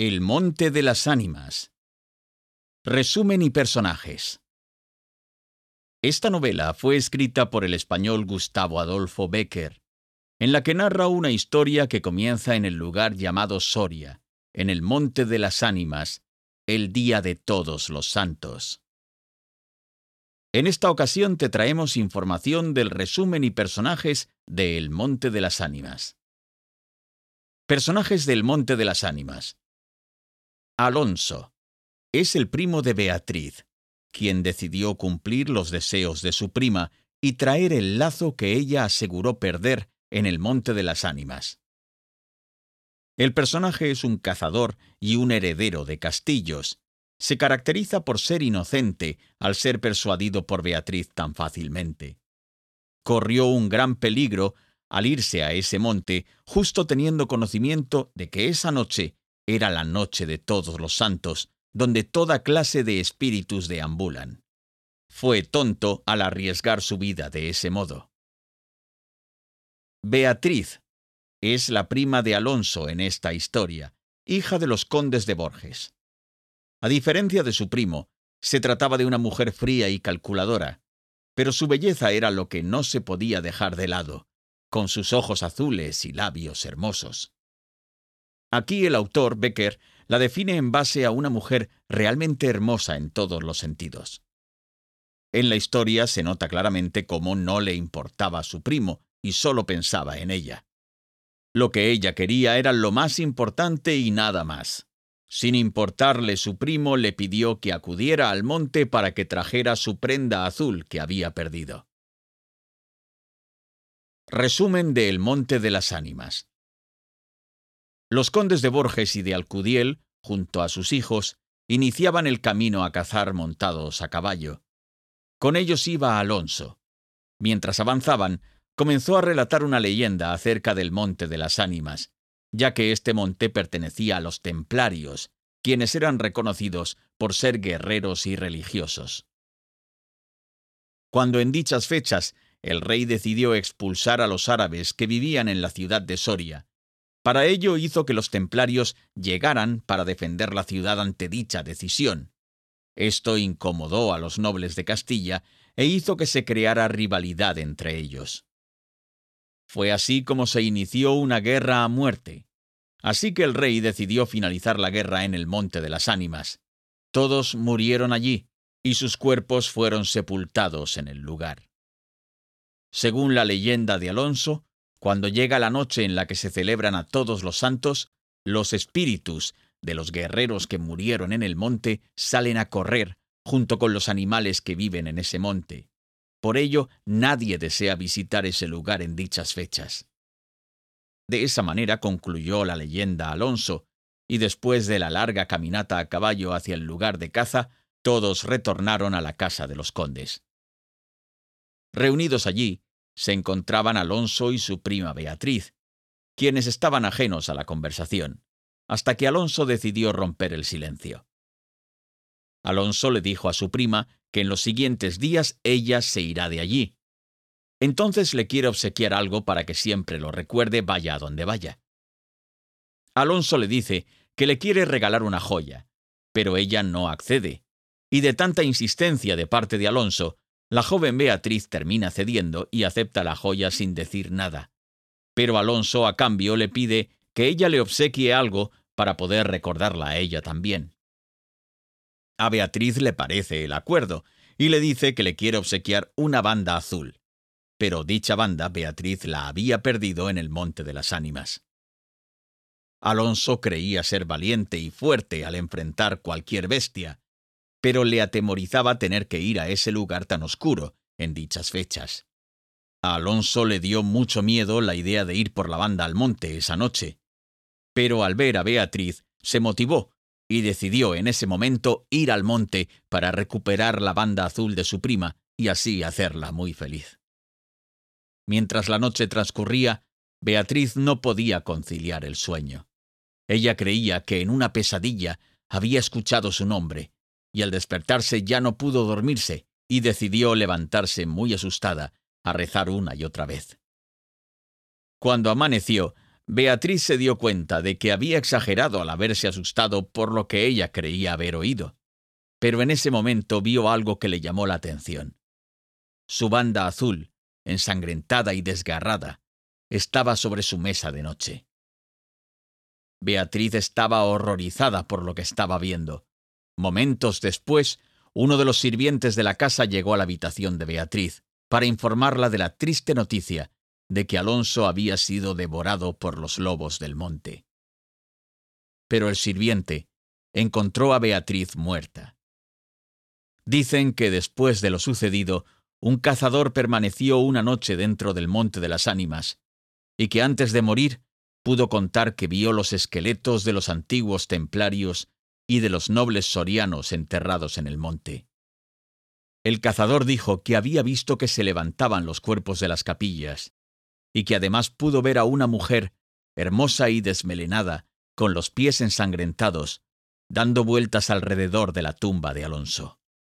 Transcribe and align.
El 0.00 0.20
Monte 0.20 0.70
de 0.70 0.82
las 0.82 1.08
Ánimas. 1.08 1.72
Resumen 2.84 3.42
y 3.42 3.50
personajes. 3.50 4.40
Esta 6.04 6.30
novela 6.30 6.72
fue 6.72 6.94
escrita 6.94 7.50
por 7.50 7.64
el 7.64 7.74
español 7.74 8.24
Gustavo 8.24 8.78
Adolfo 8.78 9.28
Becker, 9.28 9.82
en 10.38 10.52
la 10.52 10.62
que 10.62 10.74
narra 10.74 11.08
una 11.08 11.32
historia 11.32 11.88
que 11.88 12.00
comienza 12.00 12.54
en 12.54 12.64
el 12.64 12.74
lugar 12.74 13.16
llamado 13.16 13.58
Soria, 13.58 14.22
en 14.54 14.70
el 14.70 14.82
Monte 14.82 15.24
de 15.24 15.40
las 15.40 15.64
Ánimas, 15.64 16.22
el 16.68 16.92
Día 16.92 17.20
de 17.20 17.34
Todos 17.34 17.90
los 17.90 18.08
Santos. 18.08 18.80
En 20.52 20.68
esta 20.68 20.92
ocasión 20.92 21.36
te 21.36 21.48
traemos 21.48 21.96
información 21.96 22.72
del 22.72 22.90
resumen 22.90 23.42
y 23.42 23.50
personajes 23.50 24.30
de 24.46 24.78
El 24.78 24.90
Monte 24.90 25.32
de 25.32 25.40
las 25.40 25.60
Ánimas. 25.60 26.16
Personajes 27.66 28.26
del 28.26 28.44
Monte 28.44 28.76
de 28.76 28.84
las 28.84 29.02
Ánimas. 29.02 29.58
Alonso. 30.80 31.52
Es 32.12 32.36
el 32.36 32.48
primo 32.48 32.82
de 32.82 32.94
Beatriz, 32.94 33.66
quien 34.12 34.44
decidió 34.44 34.94
cumplir 34.94 35.50
los 35.50 35.72
deseos 35.72 36.22
de 36.22 36.30
su 36.30 36.52
prima 36.52 36.92
y 37.20 37.32
traer 37.32 37.72
el 37.72 37.98
lazo 37.98 38.36
que 38.36 38.52
ella 38.52 38.84
aseguró 38.84 39.40
perder 39.40 39.90
en 40.12 40.24
el 40.24 40.38
Monte 40.38 40.74
de 40.74 40.84
las 40.84 41.04
Ánimas. 41.04 41.58
El 43.16 43.34
personaje 43.34 43.90
es 43.90 44.04
un 44.04 44.18
cazador 44.18 44.76
y 45.00 45.16
un 45.16 45.32
heredero 45.32 45.84
de 45.84 45.98
castillos. 45.98 46.78
Se 47.18 47.36
caracteriza 47.36 48.04
por 48.04 48.20
ser 48.20 48.44
inocente 48.44 49.18
al 49.40 49.56
ser 49.56 49.80
persuadido 49.80 50.46
por 50.46 50.62
Beatriz 50.62 51.12
tan 51.12 51.34
fácilmente. 51.34 52.20
Corrió 53.02 53.46
un 53.46 53.68
gran 53.68 53.96
peligro 53.96 54.54
al 54.88 55.06
irse 55.06 55.42
a 55.42 55.52
ese 55.52 55.80
monte 55.80 56.24
justo 56.46 56.86
teniendo 56.86 57.26
conocimiento 57.26 58.12
de 58.14 58.30
que 58.30 58.46
esa 58.46 58.70
noche 58.70 59.17
era 59.48 59.70
la 59.70 59.82
noche 59.82 60.26
de 60.26 60.36
todos 60.36 60.78
los 60.78 60.94
santos, 60.94 61.48
donde 61.72 62.04
toda 62.04 62.42
clase 62.42 62.84
de 62.84 63.00
espíritus 63.00 63.66
deambulan. 63.66 64.44
Fue 65.10 65.42
tonto 65.42 66.02
al 66.04 66.20
arriesgar 66.20 66.82
su 66.82 66.98
vida 66.98 67.30
de 67.30 67.48
ese 67.48 67.70
modo. 67.70 68.10
Beatriz 70.04 70.82
es 71.40 71.70
la 71.70 71.88
prima 71.88 72.22
de 72.22 72.34
Alonso 72.34 72.90
en 72.90 73.00
esta 73.00 73.32
historia, 73.32 73.94
hija 74.26 74.58
de 74.58 74.66
los 74.66 74.84
condes 74.84 75.24
de 75.24 75.32
Borges. 75.32 75.94
A 76.82 76.88
diferencia 76.88 77.42
de 77.42 77.54
su 77.54 77.70
primo, 77.70 78.10
se 78.42 78.60
trataba 78.60 78.98
de 78.98 79.06
una 79.06 79.18
mujer 79.18 79.52
fría 79.52 79.88
y 79.88 79.98
calculadora, 79.98 80.82
pero 81.34 81.52
su 81.52 81.68
belleza 81.68 82.12
era 82.12 82.30
lo 82.30 82.50
que 82.50 82.62
no 82.62 82.82
se 82.82 83.00
podía 83.00 83.40
dejar 83.40 83.76
de 83.76 83.88
lado, 83.88 84.26
con 84.70 84.88
sus 84.88 85.14
ojos 85.14 85.42
azules 85.42 86.04
y 86.04 86.12
labios 86.12 86.66
hermosos. 86.66 87.32
Aquí 88.50 88.86
el 88.86 88.94
autor, 88.94 89.36
Becker, 89.36 89.78
la 90.06 90.18
define 90.18 90.56
en 90.56 90.72
base 90.72 91.04
a 91.04 91.10
una 91.10 91.28
mujer 91.28 91.68
realmente 91.88 92.46
hermosa 92.46 92.96
en 92.96 93.10
todos 93.10 93.42
los 93.42 93.58
sentidos. 93.58 94.22
En 95.32 95.50
la 95.50 95.56
historia 95.56 96.06
se 96.06 96.22
nota 96.22 96.48
claramente 96.48 97.04
cómo 97.06 97.36
no 97.36 97.60
le 97.60 97.74
importaba 97.74 98.38
a 98.38 98.44
su 98.44 98.62
primo 98.62 99.02
y 99.20 99.32
solo 99.32 99.66
pensaba 99.66 100.18
en 100.18 100.30
ella. 100.30 100.64
Lo 101.54 101.70
que 101.70 101.90
ella 101.90 102.14
quería 102.14 102.56
era 102.58 102.72
lo 102.72 102.92
más 102.92 103.18
importante 103.18 103.96
y 103.96 104.10
nada 104.10 104.44
más. 104.44 104.86
Sin 105.28 105.54
importarle 105.54 106.38
su 106.38 106.56
primo, 106.56 106.96
le 106.96 107.12
pidió 107.12 107.60
que 107.60 107.74
acudiera 107.74 108.30
al 108.30 108.44
monte 108.44 108.86
para 108.86 109.12
que 109.12 109.26
trajera 109.26 109.76
su 109.76 109.98
prenda 109.98 110.46
azul 110.46 110.86
que 110.86 111.00
había 111.00 111.34
perdido. 111.34 111.86
Resumen 114.26 114.94
de 114.94 115.08
El 115.08 115.18
Monte 115.18 115.58
de 115.58 115.70
las 115.70 115.92
Ánimas. 115.92 116.48
Los 118.10 118.30
condes 118.30 118.62
de 118.62 118.70
Borges 118.70 119.16
y 119.16 119.22
de 119.22 119.34
Alcudiel, 119.34 120.00
junto 120.22 120.62
a 120.62 120.68
sus 120.68 120.92
hijos, 120.92 121.36
iniciaban 121.68 122.26
el 122.26 122.40
camino 122.40 122.84
a 122.84 122.92
cazar 122.92 123.34
montados 123.34 124.00
a 124.00 124.08
caballo. 124.08 124.62
Con 125.38 125.56
ellos 125.56 125.86
iba 125.86 126.18
Alonso. 126.18 126.78
Mientras 127.38 127.80
avanzaban, 127.80 128.40
comenzó 128.74 129.18
a 129.18 129.20
relatar 129.20 129.62
una 129.62 129.78
leyenda 129.78 130.32
acerca 130.32 130.74
del 130.74 130.90
Monte 130.90 131.26
de 131.26 131.36
las 131.36 131.58
Ánimas, 131.58 132.12
ya 132.50 132.72
que 132.72 132.92
este 132.92 133.12
monte 133.12 133.50
pertenecía 133.50 134.16
a 134.16 134.20
los 134.20 134.40
templarios, 134.40 135.30
quienes 135.62 135.94
eran 135.94 136.18
reconocidos 136.18 136.96
por 137.18 137.34
ser 137.34 137.60
guerreros 137.60 138.26
y 138.26 138.36
religiosos. 138.36 139.26
Cuando 141.10 141.40
en 141.40 141.52
dichas 141.52 141.86
fechas 141.86 142.34
el 142.62 142.80
rey 142.80 143.04
decidió 143.04 143.54
expulsar 143.54 144.20
a 144.20 144.26
los 144.26 144.48
árabes 144.48 144.94
que 144.94 145.06
vivían 145.06 145.48
en 145.48 145.60
la 145.60 145.70
ciudad 145.70 146.00
de 146.00 146.16
Soria, 146.16 146.67
para 147.28 147.44
ello 147.44 147.76
hizo 147.76 148.06
que 148.06 148.14
los 148.14 148.30
templarios 148.30 148.96
llegaran 149.14 149.82
para 149.84 150.06
defender 150.06 150.54
la 150.54 150.64
ciudad 150.64 150.98
ante 150.98 151.28
dicha 151.28 151.62
decisión. 151.62 152.32
Esto 152.96 153.36
incomodó 153.36 154.14
a 154.14 154.18
los 154.18 154.38
nobles 154.38 154.76
de 154.76 154.86
Castilla 154.86 155.44
e 155.76 155.84
hizo 155.84 156.16
que 156.16 156.24
se 156.24 156.46
creara 156.46 156.88
rivalidad 156.88 157.58
entre 157.58 157.98
ellos. 157.98 158.46
Fue 159.66 159.92
así 159.92 160.24
como 160.24 160.46
se 160.46 160.62
inició 160.62 161.12
una 161.12 161.40
guerra 161.40 161.84
a 161.84 161.88
muerte. 161.88 162.46
Así 163.02 163.34
que 163.34 163.44
el 163.44 163.52
rey 163.52 163.80
decidió 163.80 164.24
finalizar 164.24 164.80
la 164.80 164.88
guerra 164.88 165.26
en 165.26 165.34
el 165.34 165.46
Monte 165.46 165.82
de 165.82 165.90
las 165.90 166.08
Ánimas. 166.08 166.60
Todos 167.10 167.56
murieron 167.56 168.14
allí, 168.14 168.46
y 168.82 168.94
sus 168.94 169.18
cuerpos 169.18 169.68
fueron 169.68 170.06
sepultados 170.06 170.96
en 170.96 171.08
el 171.08 171.18
lugar. 171.18 171.68
Según 172.90 173.34
la 173.34 173.44
leyenda 173.44 173.98
de 173.98 174.08
Alonso, 174.08 174.64
cuando 175.00 175.28
llega 175.28 175.58
la 175.58 175.70
noche 175.70 176.04
en 176.04 176.14
la 176.14 176.26
que 176.26 176.34
se 176.34 176.50
celebran 176.50 176.94
a 176.94 177.06
todos 177.06 177.42
los 177.42 177.58
santos, 177.58 178.10
los 178.44 178.72
espíritus 178.72 179.54
de 179.80 179.94
los 179.94 180.12
guerreros 180.12 180.66
que 180.66 180.78
murieron 180.78 181.32
en 181.32 181.42
el 181.42 181.56
monte 181.56 182.00
salen 182.16 182.56
a 182.56 182.68
correr 182.68 183.16
junto 183.44 183.78
con 183.78 183.94
los 183.94 184.08
animales 184.08 184.60
que 184.60 184.74
viven 184.74 185.06
en 185.06 185.18
ese 185.18 185.38
monte. 185.38 185.88
Por 186.40 186.56
ello, 186.56 186.88
nadie 187.06 187.58
desea 187.58 187.94
visitar 187.94 188.44
ese 188.44 188.68
lugar 188.68 189.00
en 189.00 189.16
dichas 189.16 189.54
fechas. 189.54 190.06
De 191.28 191.42
esa 191.42 191.62
manera 191.62 191.98
concluyó 191.98 192.64
la 192.64 192.76
leyenda 192.76 193.30
Alonso, 193.30 193.86
y 194.28 194.38
después 194.38 194.86
de 194.86 194.98
la 194.98 195.10
larga 195.10 195.46
caminata 195.46 195.98
a 195.98 196.08
caballo 196.08 196.52
hacia 196.52 196.74
el 196.74 196.82
lugar 196.82 197.18
de 197.18 197.30
caza, 197.30 197.70
todos 198.02 198.44
retornaron 198.44 199.14
a 199.14 199.20
la 199.20 199.36
casa 199.36 199.66
de 199.66 199.76
los 199.76 199.92
condes. 199.92 200.44
Reunidos 201.94 202.46
allí, 202.46 202.82
se 203.18 203.32
encontraban 203.32 203.96
Alonso 203.96 204.52
y 204.52 204.60
su 204.60 204.80
prima 204.80 205.12
Beatriz, 205.12 205.74
quienes 206.36 206.68
estaban 206.68 207.04
ajenos 207.04 207.48
a 207.48 207.54
la 207.54 207.64
conversación, 207.64 208.44
hasta 208.86 209.16
que 209.16 209.26
Alonso 209.26 209.66
decidió 209.66 210.12
romper 210.12 210.52
el 210.52 210.64
silencio. 210.64 211.26
Alonso 212.62 213.10
le 213.10 213.20
dijo 213.20 213.48
a 213.48 213.54
su 213.54 213.72
prima 213.72 214.06
que 214.30 214.42
en 214.42 214.48
los 214.48 214.60
siguientes 214.60 215.18
días 215.18 215.58
ella 215.64 216.00
se 216.00 216.20
irá 216.20 216.48
de 216.48 216.60
allí. 216.60 216.94
Entonces 217.80 218.34
le 218.34 218.46
quiere 218.46 218.68
obsequiar 218.68 219.12
algo 219.12 219.44
para 219.44 219.66
que 219.66 219.74
siempre 219.74 220.20
lo 220.20 220.30
recuerde 220.30 220.82
vaya 220.82 221.16
a 221.16 221.18
donde 221.18 221.44
vaya. 221.44 221.80
Alonso 223.16 223.58
le 223.58 223.66
dice 223.66 224.06
que 224.36 224.46
le 224.46 224.58
quiere 224.58 224.84
regalar 224.84 225.24
una 225.24 225.40
joya, 225.40 225.88
pero 226.32 226.56
ella 226.56 226.84
no 226.84 227.08
accede, 227.08 227.64
y 228.10 228.20
de 228.20 228.32
tanta 228.32 228.62
insistencia 228.62 229.34
de 229.34 229.48
parte 229.48 229.76
de 229.76 229.88
Alonso, 229.88 230.38
la 230.70 230.82
joven 230.82 231.16
Beatriz 231.16 231.68
termina 231.68 232.10
cediendo 232.10 232.68
y 232.70 232.84
acepta 232.84 233.24
la 233.24 233.36
joya 233.36 233.70
sin 233.70 233.94
decir 233.94 234.30
nada. 234.30 234.70
Pero 235.34 235.56
Alonso, 235.56 236.06
a 236.06 236.16
cambio, 236.16 236.56
le 236.56 236.68
pide 236.68 237.10
que 237.32 237.46
ella 237.46 237.68
le 237.68 237.80
obsequie 237.80 238.34
algo 238.34 238.70
para 238.94 239.16
poder 239.16 239.46
recordarla 239.46 240.08
a 240.08 240.18
ella 240.18 240.42
también. 240.42 240.94
A 242.36 242.50
Beatriz 242.50 243.00
le 243.00 243.12
parece 243.12 243.64
el 243.64 243.72
acuerdo 243.72 244.24
y 244.58 244.68
le 244.68 244.80
dice 244.80 245.14
que 245.14 245.22
le 245.22 245.36
quiere 245.36 245.56
obsequiar 245.56 246.12
una 246.16 246.42
banda 246.42 246.76
azul. 246.76 247.20
Pero 247.78 248.04
dicha 248.04 248.34
banda 248.34 248.68
Beatriz 248.68 249.24
la 249.24 249.48
había 249.48 249.82
perdido 249.82 250.28
en 250.30 250.36
el 250.36 250.50
Monte 250.50 250.82
de 250.82 250.92
las 250.92 251.12
Ánimas. 251.12 251.64
Alonso 253.00 253.60
creía 253.60 254.02
ser 254.02 254.24
valiente 254.24 254.76
y 254.78 254.90
fuerte 254.90 255.44
al 255.44 255.54
enfrentar 255.54 256.20
cualquier 256.20 256.66
bestia, 256.66 257.20
pero 257.80 258.04
le 258.04 258.20
atemorizaba 258.20 258.98
tener 258.98 259.28
que 259.28 259.40
ir 259.40 259.60
a 259.60 259.68
ese 259.68 259.92
lugar 259.92 260.26
tan 260.26 260.42
oscuro 260.42 260.96
en 261.16 261.34
dichas 261.34 261.70
fechas. 261.70 262.26
A 263.02 263.14
Alonso 263.14 263.64
le 263.64 263.78
dio 263.80 264.02
mucho 264.02 264.42
miedo 264.42 264.80
la 264.80 264.94
idea 264.94 265.24
de 265.24 265.34
ir 265.34 265.52
por 265.52 265.68
la 265.68 265.76
banda 265.76 266.04
al 266.04 266.14
monte 266.14 266.56
esa 266.56 266.76
noche, 266.76 267.18
pero 267.94 268.24
al 268.24 268.34
ver 268.34 268.56
a 268.56 268.62
Beatriz 268.62 269.24
se 269.40 269.60
motivó 269.60 270.12
y 270.48 270.62
decidió 270.62 271.14
en 271.14 271.28
ese 271.28 271.46
momento 271.46 272.06
ir 272.10 272.32
al 272.32 272.42
monte 272.42 272.88
para 273.08 273.30
recuperar 273.30 274.00
la 274.00 274.14
banda 274.14 274.46
azul 274.46 274.74
de 274.74 274.84
su 274.84 275.00
prima 275.00 275.36
y 275.56 275.68
así 275.68 276.02
hacerla 276.02 276.52
muy 276.52 276.72
feliz. 276.72 277.20
Mientras 278.46 278.88
la 278.88 278.98
noche 278.98 279.26
transcurría, 279.28 280.04
Beatriz 280.40 280.96
no 280.96 281.20
podía 281.20 281.60
conciliar 281.60 282.24
el 282.24 282.34
sueño. 282.34 282.88
Ella 283.46 283.76
creía 283.76 284.22
que 284.22 284.40
en 284.40 284.50
una 284.50 284.72
pesadilla 284.72 285.38
había 285.68 286.00
escuchado 286.00 286.50
su 286.50 286.64
nombre 286.64 287.12
y 287.52 287.62
al 287.62 287.70
despertarse 287.70 288.42
ya 288.42 288.60
no 288.60 288.76
pudo 288.76 289.04
dormirse 289.04 289.66
y 289.88 290.00
decidió 290.00 290.54
levantarse 290.54 291.26
muy 291.26 291.54
asustada 291.54 292.12
a 292.44 292.52
rezar 292.52 292.90
una 292.90 293.14
y 293.14 293.24
otra 293.24 293.46
vez. 293.46 293.78
Cuando 295.18 295.50
amaneció, 295.50 296.14
Beatriz 296.46 297.02
se 297.02 297.18
dio 297.18 297.36
cuenta 297.36 297.82
de 297.82 297.98
que 297.98 298.12
había 298.12 298.38
exagerado 298.38 299.02
al 299.02 299.10
haberse 299.10 299.48
asustado 299.48 300.08
por 300.08 300.32
lo 300.32 300.48
que 300.48 300.66
ella 300.66 300.92
creía 300.92 301.32
haber 301.32 301.56
oído, 301.56 301.96
pero 302.58 302.82
en 302.82 302.90
ese 302.90 303.10
momento 303.10 303.60
vio 303.60 303.90
algo 303.90 304.18
que 304.18 304.28
le 304.28 304.40
llamó 304.40 304.66
la 304.66 304.74
atención. 304.74 305.36
Su 306.26 306.48
banda 306.48 306.86
azul, 306.86 307.32
ensangrentada 307.64 308.54
y 308.54 308.62
desgarrada, 308.62 309.40
estaba 309.90 310.36
sobre 310.36 310.62
su 310.62 310.78
mesa 310.78 311.12
de 311.12 311.22
noche. 311.22 311.66
Beatriz 313.20 313.74
estaba 313.74 314.22
horrorizada 314.24 315.08
por 315.08 315.24
lo 315.24 315.34
que 315.34 315.42
estaba 315.42 315.78
viendo. 315.78 316.27
Momentos 316.78 317.40
después, 317.40 317.98
uno 318.34 318.56
de 318.56 318.64
los 318.64 318.78
sirvientes 318.78 319.34
de 319.34 319.42
la 319.42 319.56
casa 319.56 319.84
llegó 319.84 320.14
a 320.14 320.16
la 320.16 320.22
habitación 320.22 320.78
de 320.78 320.84
Beatriz 320.84 321.42
para 321.68 321.86
informarla 321.86 322.50
de 322.50 322.58
la 322.58 322.76
triste 322.76 323.14
noticia 323.14 323.72
de 324.08 324.28
que 324.28 324.38
Alonso 324.38 324.86
había 324.86 325.16
sido 325.16 325.56
devorado 325.56 326.20
por 326.20 326.38
los 326.38 326.60
lobos 326.60 327.00
del 327.00 327.16
monte. 327.16 327.66
Pero 329.08 329.28
el 329.28 329.34
sirviente 329.34 330.08
encontró 330.52 331.14
a 331.14 331.18
Beatriz 331.18 331.76
muerta. 331.76 332.36
Dicen 333.64 334.12
que 334.12 334.30
después 334.30 334.80
de 334.80 334.90
lo 334.90 335.00
sucedido, 335.00 335.64
un 335.98 336.18
cazador 336.18 336.72
permaneció 336.72 337.38
una 337.38 337.64
noche 337.64 337.96
dentro 337.96 338.34
del 338.34 338.46
Monte 338.46 338.78
de 338.78 338.88
las 338.88 339.08
Ánimas, 339.08 339.58
y 340.16 340.28
que 340.28 340.42
antes 340.42 340.70
de 340.70 340.82
morir 340.82 341.22
pudo 341.64 341.88
contar 341.88 342.36
que 342.36 342.46
vio 342.46 342.72
los 342.72 342.92
esqueletos 342.92 343.64
de 343.64 343.72
los 343.72 343.88
antiguos 343.88 344.46
templarios 344.46 345.28
y 345.68 345.80
de 345.80 345.90
los 345.90 346.08
nobles 346.08 346.46
sorianos 346.46 347.12
enterrados 347.12 347.76
en 347.76 347.86
el 347.86 347.98
monte. 347.98 348.48
El 349.62 349.80
cazador 349.80 350.24
dijo 350.24 350.62
que 350.62 350.76
había 350.76 351.02
visto 351.02 351.36
que 351.36 351.46
se 351.46 351.62
levantaban 351.62 352.24
los 352.24 352.40
cuerpos 352.40 352.80
de 352.80 352.88
las 352.88 353.04
capillas, 353.04 353.74
y 354.32 354.44
que 354.44 354.56
además 354.56 354.88
pudo 354.90 355.20
ver 355.20 355.36
a 355.36 355.44
una 355.44 355.66
mujer, 355.66 356.14
hermosa 356.56 357.10
y 357.10 357.20
desmelenada, 357.20 358.06
con 358.34 358.54
los 358.54 358.70
pies 358.70 359.02
ensangrentados, 359.02 360.02
dando 360.48 360.84
vueltas 360.84 361.28
alrededor 361.28 361.92
de 361.92 362.02
la 362.02 362.14
tumba 362.14 362.54
de 362.54 362.64
Alonso. 362.64 363.17